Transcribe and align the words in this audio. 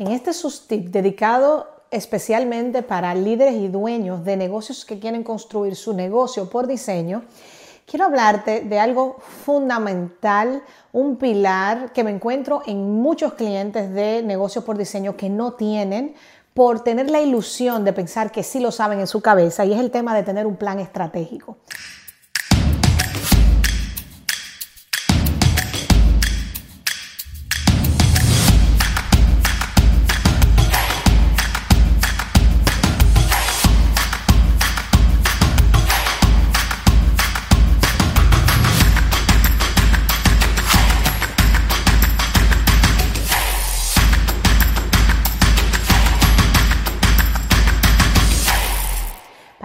En 0.00 0.12
este 0.12 0.32
sustip 0.32 0.88
dedicado 0.88 1.68
especialmente 1.90 2.82
para 2.82 3.14
líderes 3.14 3.56
y 3.56 3.68
dueños 3.68 4.24
de 4.24 4.34
negocios 4.34 4.86
que 4.86 4.98
quieren 4.98 5.22
construir 5.22 5.76
su 5.76 5.92
negocio 5.92 6.48
por 6.48 6.66
diseño, 6.66 7.24
quiero 7.84 8.06
hablarte 8.06 8.62
de 8.62 8.80
algo 8.80 9.18
fundamental, 9.44 10.62
un 10.94 11.16
pilar 11.16 11.92
que 11.92 12.02
me 12.02 12.12
encuentro 12.12 12.62
en 12.64 13.02
muchos 13.02 13.34
clientes 13.34 13.92
de 13.92 14.22
negocios 14.22 14.64
por 14.64 14.78
diseño 14.78 15.18
que 15.18 15.28
no 15.28 15.52
tienen 15.52 16.14
por 16.54 16.82
tener 16.82 17.10
la 17.10 17.20
ilusión 17.20 17.84
de 17.84 17.92
pensar 17.92 18.32
que 18.32 18.42
sí 18.42 18.58
lo 18.58 18.72
saben 18.72 19.00
en 19.00 19.06
su 19.06 19.20
cabeza 19.20 19.66
y 19.66 19.74
es 19.74 19.80
el 19.80 19.90
tema 19.90 20.14
de 20.14 20.22
tener 20.22 20.46
un 20.46 20.56
plan 20.56 20.80
estratégico. 20.80 21.58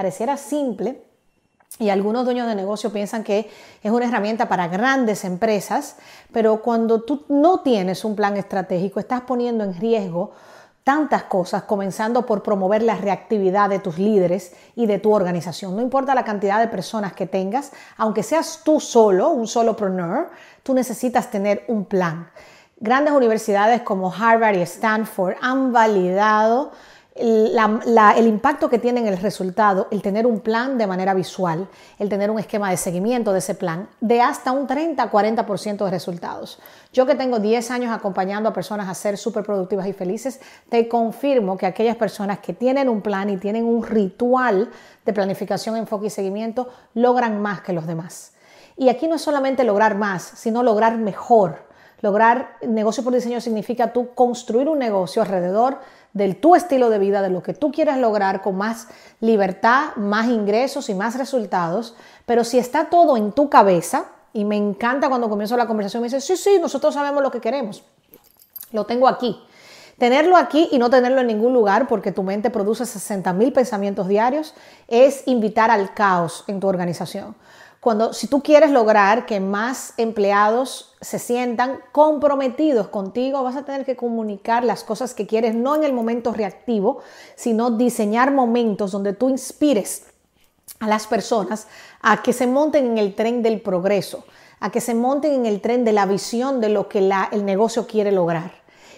Pareciera 0.06 0.38
simple 0.38 1.02
y 1.80 1.90
algunos 1.90 2.26
dueños 2.26 2.46
de 2.46 2.54
negocio 2.54 2.94
piensan 2.94 3.24
que 3.24 3.50
es 3.82 3.92
una 3.92 4.06
herramienta 4.06 4.48
para 4.48 4.68
grandes 4.68 5.26
empresas, 5.26 5.96
pero 6.32 6.62
cuando 6.62 7.02
tú 7.02 7.26
no 7.28 7.62
tienes 7.62 8.06
un 8.06 8.16
plan 8.16 8.38
estratégico, 8.38 9.00
estás 9.00 9.22
poniendo 9.22 9.64
en 9.64 9.74
riesgo 9.74 10.34
tantas 10.84 11.24
cosas, 11.24 11.64
comenzando 11.64 12.24
por 12.24 12.44
promover 12.44 12.84
la 12.84 12.98
reactividad 12.98 13.68
de 13.68 13.80
tus 13.80 13.98
líderes 13.98 14.54
y 14.76 14.86
de 14.86 15.00
tu 15.00 15.12
organización. 15.12 15.76
No 15.76 15.82
importa 15.82 16.14
la 16.14 16.24
cantidad 16.24 16.60
de 16.60 16.68
personas 16.68 17.14
que 17.14 17.26
tengas, 17.26 17.72
aunque 17.98 18.22
seas 18.22 18.62
tú 18.64 18.80
solo, 18.80 19.30
un 19.30 19.48
solopreneur, 19.48 20.30
tú 20.62 20.76
necesitas 20.76 21.32
tener 21.32 21.66
un 21.68 21.86
plan. 21.86 22.30
Grandes 22.80 23.16
universidades 23.16 23.82
como 23.82 24.14
Harvard 24.14 24.54
y 24.54 24.62
Stanford 24.62 25.38
han 25.42 25.74
validado 25.74 26.74
el 27.16 28.28
impacto 28.28 28.70
que 28.70 28.78
tiene 28.78 29.00
en 29.00 29.08
el 29.08 29.18
resultado, 29.18 29.88
el 29.90 30.02
tener 30.02 30.28
un 30.28 30.42
plan 30.42 30.78
de 30.78 30.86
manera 30.86 31.14
visual, 31.14 31.70
el 31.98 32.10
tener 32.10 32.30
un 32.30 32.40
esquema 32.40 32.70
de 32.70 32.76
seguimiento 32.76 33.32
de 33.32 33.40
ese 33.40 33.56
plan, 33.56 33.88
de 34.02 34.22
hasta 34.22 34.52
un 34.52 34.68
30-40% 34.68 35.86
de 35.86 35.92
resultados. 35.92 36.60
Yo 36.92 37.06
que 37.06 37.16
tengo 37.16 37.40
10 37.40 37.72
años 37.72 37.94
acompañando 37.94 38.50
a 38.50 38.54
personas 38.54 38.90
a 38.90 38.94
ser 38.94 39.18
súper 39.18 39.46
productivas 39.46 39.88
y 39.88 39.94
felices, 39.94 40.42
te 40.68 40.90
confirmo 40.90 41.58
que 41.58 41.66
aquellas 41.66 41.96
personas 41.96 42.40
que 42.40 42.54
tienen 42.54 42.90
un 42.90 43.02
plan 43.02 43.30
y 43.30 43.38
tienen 43.38 43.64
un 43.64 43.82
ritual 43.82 44.70
de 45.06 45.14
planificación, 45.14 45.78
enfoque 45.78 46.08
y 46.08 46.10
seguimiento, 46.10 46.68
logran 46.96 47.42
más 47.42 47.62
que 47.62 47.72
los 47.72 47.88
demás. 47.88 48.34
Y 48.76 48.90
aquí 48.90 49.08
no 49.08 49.16
es 49.16 49.22
solamente 49.22 49.64
lograr 49.64 49.96
más, 49.96 50.34
sino 50.36 50.64
lograr 50.64 50.98
mejor. 50.98 51.65
Lograr 52.06 52.58
negocio 52.62 53.04
por 53.04 53.16
diseño 53.16 53.42
significa 53.42 53.92
tú 53.92 54.14
construir 54.14 54.70
un 54.70 54.78
negocio 54.78 55.24
alrededor 55.24 55.80
del 56.14 56.36
tu 56.36 56.54
estilo 56.54 56.92
de 56.92 57.00
vida, 57.00 57.24
de 57.24 57.32
lo 57.32 57.42
que 57.42 57.56
tú 57.56 57.72
quieres 57.72 57.98
lograr 57.98 58.44
con 58.44 58.58
más 58.58 58.90
libertad, 59.22 59.96
más 59.96 60.28
ingresos 60.28 60.88
y 60.90 60.94
más 60.94 61.18
resultados. 61.18 61.96
Pero 62.28 62.44
si 62.44 62.60
está 62.60 62.92
todo 62.92 63.18
en 63.18 63.32
tu 63.32 63.50
cabeza, 63.50 64.06
y 64.34 64.46
me 64.46 64.56
encanta 64.56 65.10
cuando 65.10 65.30
comienzo 65.30 65.58
la 65.58 65.66
conversación, 65.66 66.04
me 66.04 66.10
dice, 66.10 66.22
sí, 66.22 66.38
sí, 66.38 66.60
nosotros 66.62 66.94
sabemos 66.94 67.24
lo 67.24 67.32
que 67.32 67.42
queremos. 67.42 67.84
Lo 68.72 68.86
tengo 68.86 69.08
aquí. 69.08 69.42
Tenerlo 69.98 70.38
aquí 70.38 70.70
y 70.72 70.78
no 70.78 70.92
tenerlo 70.92 71.22
en 71.22 71.28
ningún 71.28 71.54
lugar 71.54 71.88
porque 71.88 72.12
tu 72.12 72.22
mente 72.22 72.52
produce 72.52 72.86
60 72.86 73.34
mil 73.34 73.52
pensamientos 73.52 74.08
diarios 74.08 74.54
es 74.88 75.24
invitar 75.26 75.72
al 75.72 75.96
caos 75.96 76.44
en 76.46 76.60
tu 76.60 76.68
organización 76.68 77.34
cuando 77.86 78.14
si 78.14 78.26
tú 78.26 78.42
quieres 78.42 78.72
lograr 78.72 79.28
que 79.28 79.40
más 79.40 79.94
empleados 79.98 80.96
se 81.02 81.20
sientan 81.20 81.82
comprometidos 81.92 82.88
contigo, 82.88 83.44
vas 83.44 83.56
a 83.56 83.64
tener 83.64 83.86
que 83.86 83.96
comunicar 83.96 84.64
las 84.64 84.84
cosas 84.84 85.14
que 85.14 85.28
quieres 85.28 85.54
no 85.54 85.76
en 85.76 85.84
el 85.84 85.94
momento 85.94 86.34
reactivo, 86.34 87.04
sino 87.36 87.70
diseñar 87.70 88.32
momentos 88.32 88.92
donde 88.92 89.14
tú 89.14 89.30
inspires 89.30 90.08
a 90.80 90.88
las 90.88 91.06
personas 91.06 91.68
a 92.02 92.24
que 92.24 92.34
se 92.34 92.48
monten 92.48 92.88
en 92.88 92.98
el 92.98 93.14
tren 93.14 93.44
del 93.44 93.62
progreso, 93.62 94.26
a 94.60 94.72
que 94.72 94.82
se 94.82 94.96
monten 94.96 95.34
en 95.34 95.46
el 95.46 95.62
tren 95.62 95.86
de 95.86 95.94
la 95.94 96.08
visión 96.08 96.62
de 96.62 96.70
lo 96.70 96.90
que 96.90 97.08
el 97.34 97.46
negocio 97.46 97.86
quiere 97.86 98.12
lograr. 98.12 98.52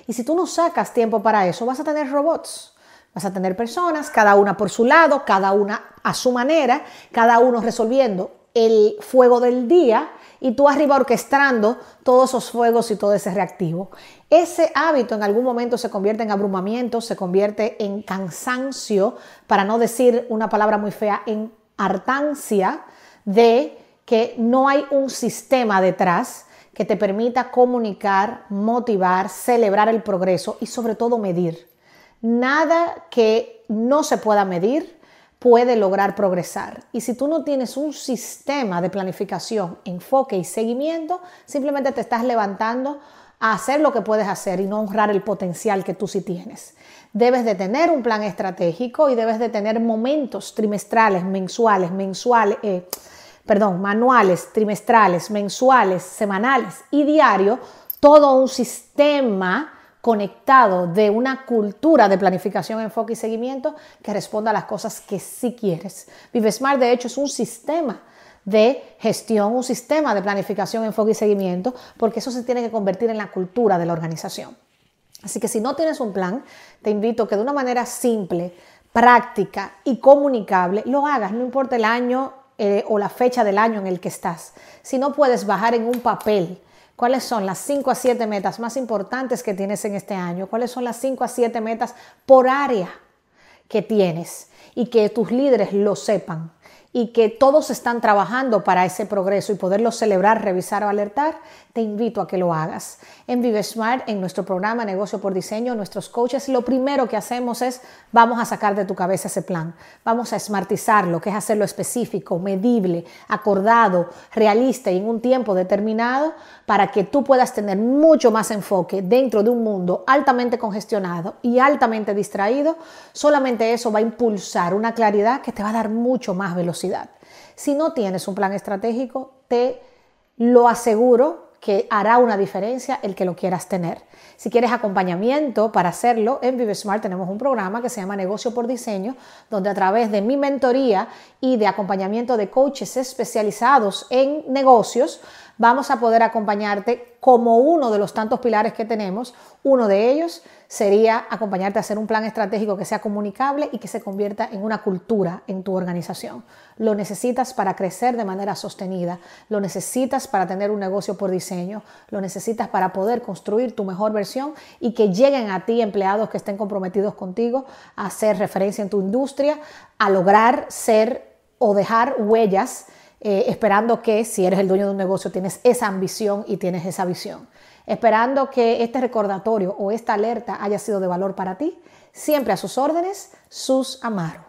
Y 0.08 0.14
si 0.14 0.24
tú 0.24 0.34
no 0.34 0.48
sacas 0.48 0.94
tiempo 0.94 1.22
para 1.22 1.46
eso, 1.46 1.66
vas 1.66 1.82
a 1.82 1.84
tener 1.84 2.10
robots. 2.10 2.74
Vas 3.14 3.26
a 3.26 3.34
tener 3.34 3.58
personas, 3.58 4.10
cada 4.10 4.36
una 4.36 4.56
por 4.56 4.70
su 4.70 4.86
lado, 4.86 5.26
cada 5.26 5.52
una 5.52 5.90
a 6.04 6.14
su 6.14 6.32
manera, 6.32 6.86
cada 7.12 7.40
uno 7.40 7.60
resolviendo 7.60 8.37
el 8.58 8.96
fuego 9.02 9.40
del 9.40 9.68
día 9.68 10.10
y 10.40 10.54
tú 10.54 10.68
arriba 10.68 10.96
orquestando 10.96 11.78
todos 12.04 12.32
esos 12.32 12.50
fuegos 12.50 12.90
y 12.90 12.96
todo 12.96 13.14
ese 13.14 13.32
reactivo. 13.32 13.92
Ese 14.30 14.72
hábito 14.74 15.14
en 15.14 15.22
algún 15.22 15.44
momento 15.44 15.78
se 15.78 15.92
convierte 15.92 16.24
en 16.24 16.32
abrumamiento, 16.32 17.00
se 17.00 17.16
convierte 17.16 17.84
en 17.84 18.02
cansancio, 18.02 19.16
para 19.46 19.64
no 19.64 19.78
decir 19.78 20.26
una 20.30 20.50
palabra 20.50 20.80
muy 20.80 20.92
fea, 20.92 21.22
en 21.28 21.52
hartancia 21.78 22.82
de 23.26 23.78
que 24.06 24.34
no 24.38 24.68
hay 24.68 24.86
un 24.90 25.12
sistema 25.12 25.80
detrás 25.80 26.46
que 26.74 26.86
te 26.86 26.98
permita 26.98 27.52
comunicar, 27.52 28.46
motivar, 28.50 29.30
celebrar 29.30 29.90
el 29.90 30.02
progreso 30.02 30.58
y 30.60 30.66
sobre 30.66 30.96
todo 30.96 31.20
medir. 31.20 31.70
Nada 32.22 33.06
que 33.12 33.64
no 33.68 34.04
se 34.04 34.18
pueda 34.18 34.46
medir 34.46 34.97
puede 35.40 35.76
lograr 35.76 36.16
progresar. 36.16 36.84
Y 36.92 37.02
si 37.02 37.14
tú 37.14 37.28
no 37.28 37.44
tienes 37.44 37.78
un 37.78 37.94
sistema 37.94 38.82
de 38.82 38.90
planificación, 38.90 39.78
enfoque 39.86 40.36
y 40.38 40.44
seguimiento, 40.44 41.22
simplemente 41.46 41.92
te 41.92 42.02
estás 42.02 42.24
levantando 42.24 43.00
a 43.40 43.54
hacer 43.54 43.82
lo 43.82 43.92
que 43.92 44.02
puedes 44.02 44.28
hacer 44.28 44.60
y 44.60 44.66
no 44.66 44.80
honrar 44.80 45.12
el 45.12 45.22
potencial 45.22 45.84
que 45.84 45.94
tú 45.94 46.08
sí 46.08 46.22
tienes. 46.22 46.76
Debes 47.14 47.46
de 47.46 47.56
tener 47.56 47.92
un 47.92 48.02
plan 48.02 48.24
estratégico 48.24 49.10
y 49.10 49.16
debes 49.16 49.38
de 49.38 49.50
tener 49.50 49.80
momentos 49.80 50.56
trimestrales, 50.56 51.24
mensuales, 51.24 51.92
mensuales, 51.92 52.58
eh, 52.64 52.88
perdón, 53.46 53.80
manuales, 53.80 54.52
trimestrales, 54.54 55.30
mensuales, 55.30 56.04
semanales 56.04 56.84
y 56.90 57.04
diario, 57.04 57.60
todo 58.00 58.34
un 58.34 58.48
sistema 58.48 59.77
conectado 60.08 60.88
de 60.88 61.10
una 61.10 61.46
cultura 61.46 62.08
de 62.08 62.18
planificación, 62.18 62.80
enfoque 62.80 63.12
y 63.12 63.16
seguimiento 63.18 63.76
que 64.02 64.14
responda 64.14 64.52
a 64.52 64.54
las 64.54 64.64
cosas 64.64 65.02
que 65.02 65.20
sí 65.20 65.54
quieres. 65.54 66.08
ViveSmart, 66.32 66.80
de 66.80 66.94
hecho, 66.94 67.10
es 67.10 67.18
un 67.18 67.28
sistema 67.28 68.00
de 68.46 68.96
gestión, 69.00 69.54
un 69.54 69.66
sistema 69.66 70.16
de 70.16 70.22
planificación, 70.22 70.86
enfoque 70.86 71.12
y 71.12 71.14
seguimiento, 71.14 71.76
porque 71.98 72.20
eso 72.20 72.32
se 72.32 72.44
tiene 72.44 72.62
que 72.62 72.72
convertir 72.72 73.10
en 73.10 73.18
la 73.18 73.30
cultura 73.30 73.78
de 73.78 73.86
la 73.86 73.92
organización. 73.92 74.56
Así 75.24 75.42
que 75.42 75.50
si 75.50 75.60
no 75.60 75.76
tienes 75.76 76.00
un 76.00 76.14
plan, 76.14 76.42
te 76.82 76.90
invito 76.90 77.24
a 77.24 77.28
que 77.28 77.36
de 77.36 77.42
una 77.42 77.52
manera 77.52 77.86
simple, 77.86 78.56
práctica 78.94 79.74
y 79.84 79.98
comunicable 79.98 80.84
lo 80.86 81.06
hagas, 81.06 81.34
no 81.34 81.44
importa 81.44 81.76
el 81.76 81.84
año 81.84 82.32
eh, 82.58 82.86
o 82.88 82.98
la 82.98 83.10
fecha 83.10 83.44
del 83.44 83.58
año 83.58 83.82
en 83.82 83.88
el 83.88 84.00
que 84.00 84.08
estás. 84.08 84.54
Si 84.84 84.98
no 84.98 85.12
puedes 85.12 85.46
bajar 85.46 85.76
en 85.76 85.86
un 85.86 86.00
papel 86.00 86.62
¿Cuáles 86.98 87.24
son 87.24 87.46
las 87.46 87.60
5 87.60 87.92
a 87.92 87.96
7 87.96 88.26
metas 88.26 88.60
más 88.60 88.76
importantes 88.76 89.44
que 89.44 89.54
tienes 89.54 89.86
en 89.86 89.94
este 89.94 90.16
año? 90.16 90.48
¿Cuáles 90.48 90.72
son 90.72 90.84
las 90.84 90.98
5 90.98 91.24
a 91.24 91.28
7 91.28 91.62
metas 91.62 91.94
por 92.26 92.50
área 92.50 92.90
que 93.70 93.84
tienes? 93.84 94.50
Y 94.74 94.88
que 94.88 95.08
tus 95.10 95.30
líderes 95.30 95.74
lo 95.74 95.96
sepan 95.96 96.52
y 96.94 97.10
que 97.10 97.30
todos 97.30 97.70
están 97.70 98.02
trabajando 98.02 98.64
para 98.64 98.84
ese 98.84 99.06
progreso 99.06 99.54
y 99.54 99.58
poderlo 99.58 99.92
celebrar, 99.92 100.44
revisar 100.44 100.84
o 100.84 100.90
alertar, 100.90 101.38
te 101.78 101.84
invito 101.84 102.22
a 102.22 102.28
que 102.28 102.40
lo 102.40 102.56
hagas. 102.56 102.98
En 103.28 103.40
Vive 103.40 103.62
Smart, 103.62 104.10
en 104.10 104.20
nuestro 104.20 104.44
programa 104.44 104.84
Negocio 104.84 105.22
por 105.22 105.32
Diseño, 105.32 105.76
nuestros 105.76 106.10
coaches, 106.10 106.50
lo 106.50 106.64
primero 106.64 107.08
que 107.08 107.16
hacemos 107.16 107.62
es, 107.62 107.82
vamos 108.12 108.40
a 108.40 108.46
sacar 108.46 108.74
de 108.74 108.84
tu 108.84 108.96
cabeza 108.96 109.28
ese 109.28 109.44
plan, 109.44 109.76
vamos 110.04 110.34
a 110.34 110.40
smartizarlo, 110.40 111.22
que 111.22 111.30
es 111.30 111.36
hacerlo 111.36 111.66
específico, 111.66 112.40
medible, 112.40 113.06
acordado, 113.28 114.10
realista 114.34 114.90
y 114.90 114.98
en 114.98 115.08
un 115.08 115.22
tiempo 115.22 115.54
determinado 115.54 116.34
para 116.66 116.92
que 116.92 117.04
tú 117.04 117.24
puedas 117.24 117.54
tener 117.54 117.78
mucho 117.78 118.32
más 118.32 118.50
enfoque 118.50 119.04
dentro 119.04 119.44
de 119.44 119.52
un 119.52 119.64
mundo 119.64 120.04
altamente 120.08 120.58
congestionado 120.58 121.36
y 121.44 121.60
altamente 121.60 122.16
distraído. 122.16 122.78
Solamente 123.14 123.72
eso 123.72 123.92
va 123.92 124.00
a 124.00 124.02
impulsar 124.02 124.74
una 124.74 124.96
claridad 124.96 125.42
que 125.42 125.52
te 125.52 125.62
va 125.62 125.70
a 125.70 125.74
dar 125.74 125.90
mucho 125.90 126.34
más 126.34 126.56
velocidad. 126.56 127.12
Si 127.54 127.76
no 127.76 127.94
tienes 127.94 128.28
un 128.28 128.34
plan 128.34 128.54
estratégico, 128.54 129.44
te 129.48 129.80
lo 130.38 130.68
aseguro 130.68 131.47
que 131.68 131.86
hará 131.90 132.18
una 132.18 132.38
diferencia 132.38 132.98
el 133.04 133.14
que 133.14 133.26
lo 133.26 133.36
quieras 133.36 133.68
tener. 133.68 133.98
Si 134.38 134.50
quieres 134.50 134.72
acompañamiento 134.72 135.70
para 135.74 135.90
hacerlo, 135.90 136.40
en 136.42 136.56
ViveSmart 136.56 137.02
tenemos 137.02 137.28
un 137.28 137.38
programa 137.38 137.82
que 137.82 137.90
se 137.90 138.00
llama 138.00 138.16
Negocio 138.16 138.54
por 138.54 138.68
Diseño, 138.68 139.18
donde 139.50 139.70
a 139.70 139.74
través 139.74 140.10
de 140.10 140.22
mi 140.22 140.38
mentoría 140.38 141.10
y 141.42 141.58
de 141.58 141.68
acompañamiento 141.68 142.38
de 142.38 142.50
coaches 142.50 142.96
especializados 142.96 144.08
en 144.12 144.46
negocios, 144.48 145.20
vamos 145.58 145.92
a 145.92 146.00
poder 146.00 146.24
acompañarte 146.24 147.18
como 147.20 147.58
uno 147.58 147.92
de 147.92 148.00
los 148.00 148.14
tantos 148.14 148.40
pilares 148.40 148.74
que 148.74 148.86
tenemos. 148.86 149.34
Uno 149.64 149.88
de 149.88 150.12
ellos 150.12 150.44
sería 150.68 151.26
acompañarte 151.30 151.80
a 151.80 151.82
hacer 151.82 151.98
un 151.98 152.08
plan 152.08 152.24
estratégico 152.26 152.78
que 152.78 152.86
sea 152.86 153.00
comunicable 153.00 153.70
y 153.72 153.80
que 153.80 153.88
se 153.88 154.02
convierta 154.02 154.48
en 154.52 154.64
una 154.64 154.84
cultura 154.84 155.44
en 155.48 155.64
tu 155.64 155.76
organización. 155.76 156.44
Lo 156.78 156.94
necesitas 156.94 157.54
para 157.54 157.76
crecer 157.76 158.18
de 158.18 158.26
manera 158.26 158.56
sostenida, 158.56 159.20
lo 159.50 159.60
necesitas 159.60 160.28
para 160.28 160.48
tener 160.48 160.72
un 160.72 160.80
negocio 160.80 161.18
por 161.18 161.32
diseño, 161.32 161.84
lo 162.10 162.22
necesitas 162.22 162.68
para 162.68 162.94
poder 162.94 163.22
construir 163.22 163.76
tu 163.76 163.84
mejor 163.84 164.14
versión 164.14 164.54
y 164.80 164.94
que 164.94 165.12
lleguen 165.12 165.50
a 165.50 165.66
ti 165.66 165.82
empleados 165.82 166.30
que 166.30 166.38
estén 166.38 166.58
comprometidos 166.58 167.16
contigo 167.16 167.66
a 167.96 168.08
hacer 168.08 168.38
referencia 168.38 168.82
en 168.82 168.90
tu 168.90 169.02
industria, 169.02 169.60
a 169.98 170.10
lograr 170.10 170.66
ser 170.70 171.38
o 171.60 171.74
dejar 171.74 172.16
huellas 172.20 172.86
eh, 173.20 173.46
esperando 173.48 174.02
que 174.02 174.26
si 174.26 174.46
eres 174.46 174.60
el 174.60 174.68
dueño 174.68 174.86
de 174.86 174.92
un 174.92 174.98
negocio 174.98 175.32
tienes 175.32 175.60
esa 175.64 175.88
ambición 175.88 176.46
y 176.48 176.58
tienes 176.58 176.86
esa 176.86 177.06
visión 177.06 177.48
esperando 177.88 178.52
que 178.52 178.84
este 178.84 179.02
recordatorio 179.02 179.74
o 179.80 179.92
esta 179.92 180.14
alerta 180.14 180.62
haya 180.62 180.78
sido 180.78 181.00
de 181.00 181.08
valor 181.08 181.34
para 181.34 181.58
ti. 181.58 181.80
Siempre 182.12 182.54
a 182.54 182.58
sus 182.58 182.78
órdenes, 182.78 183.32
sus 183.50 184.04
amaros. 184.04 184.47